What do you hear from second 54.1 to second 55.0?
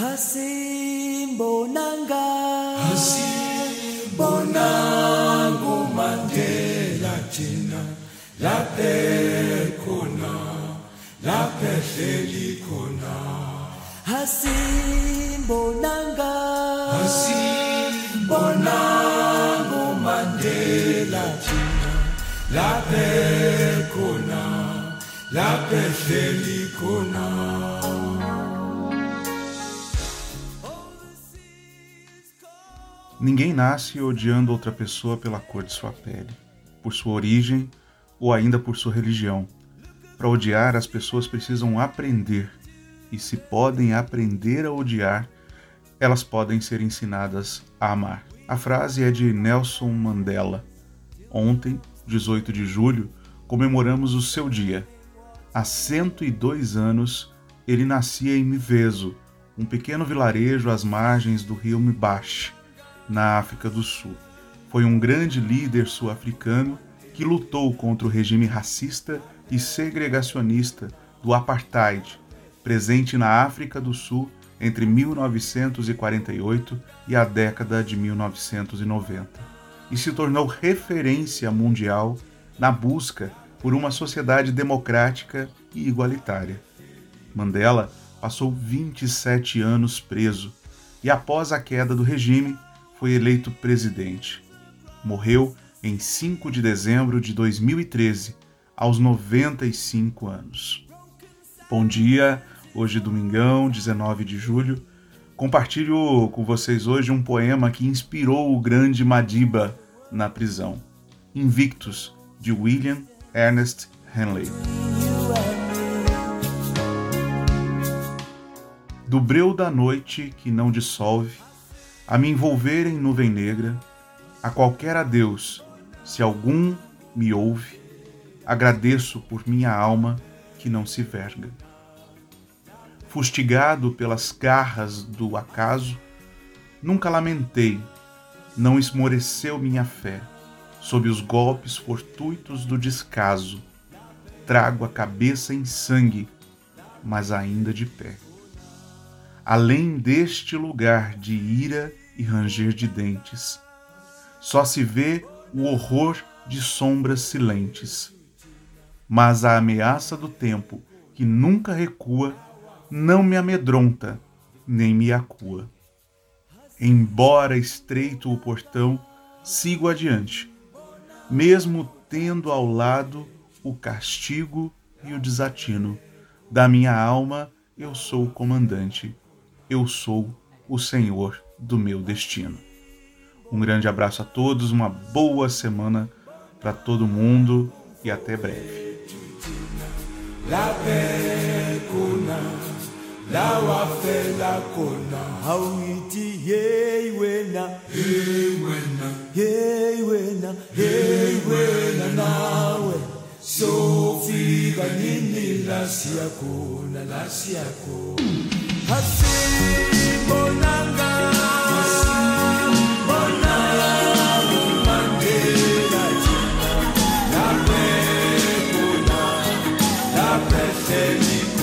o seu dia.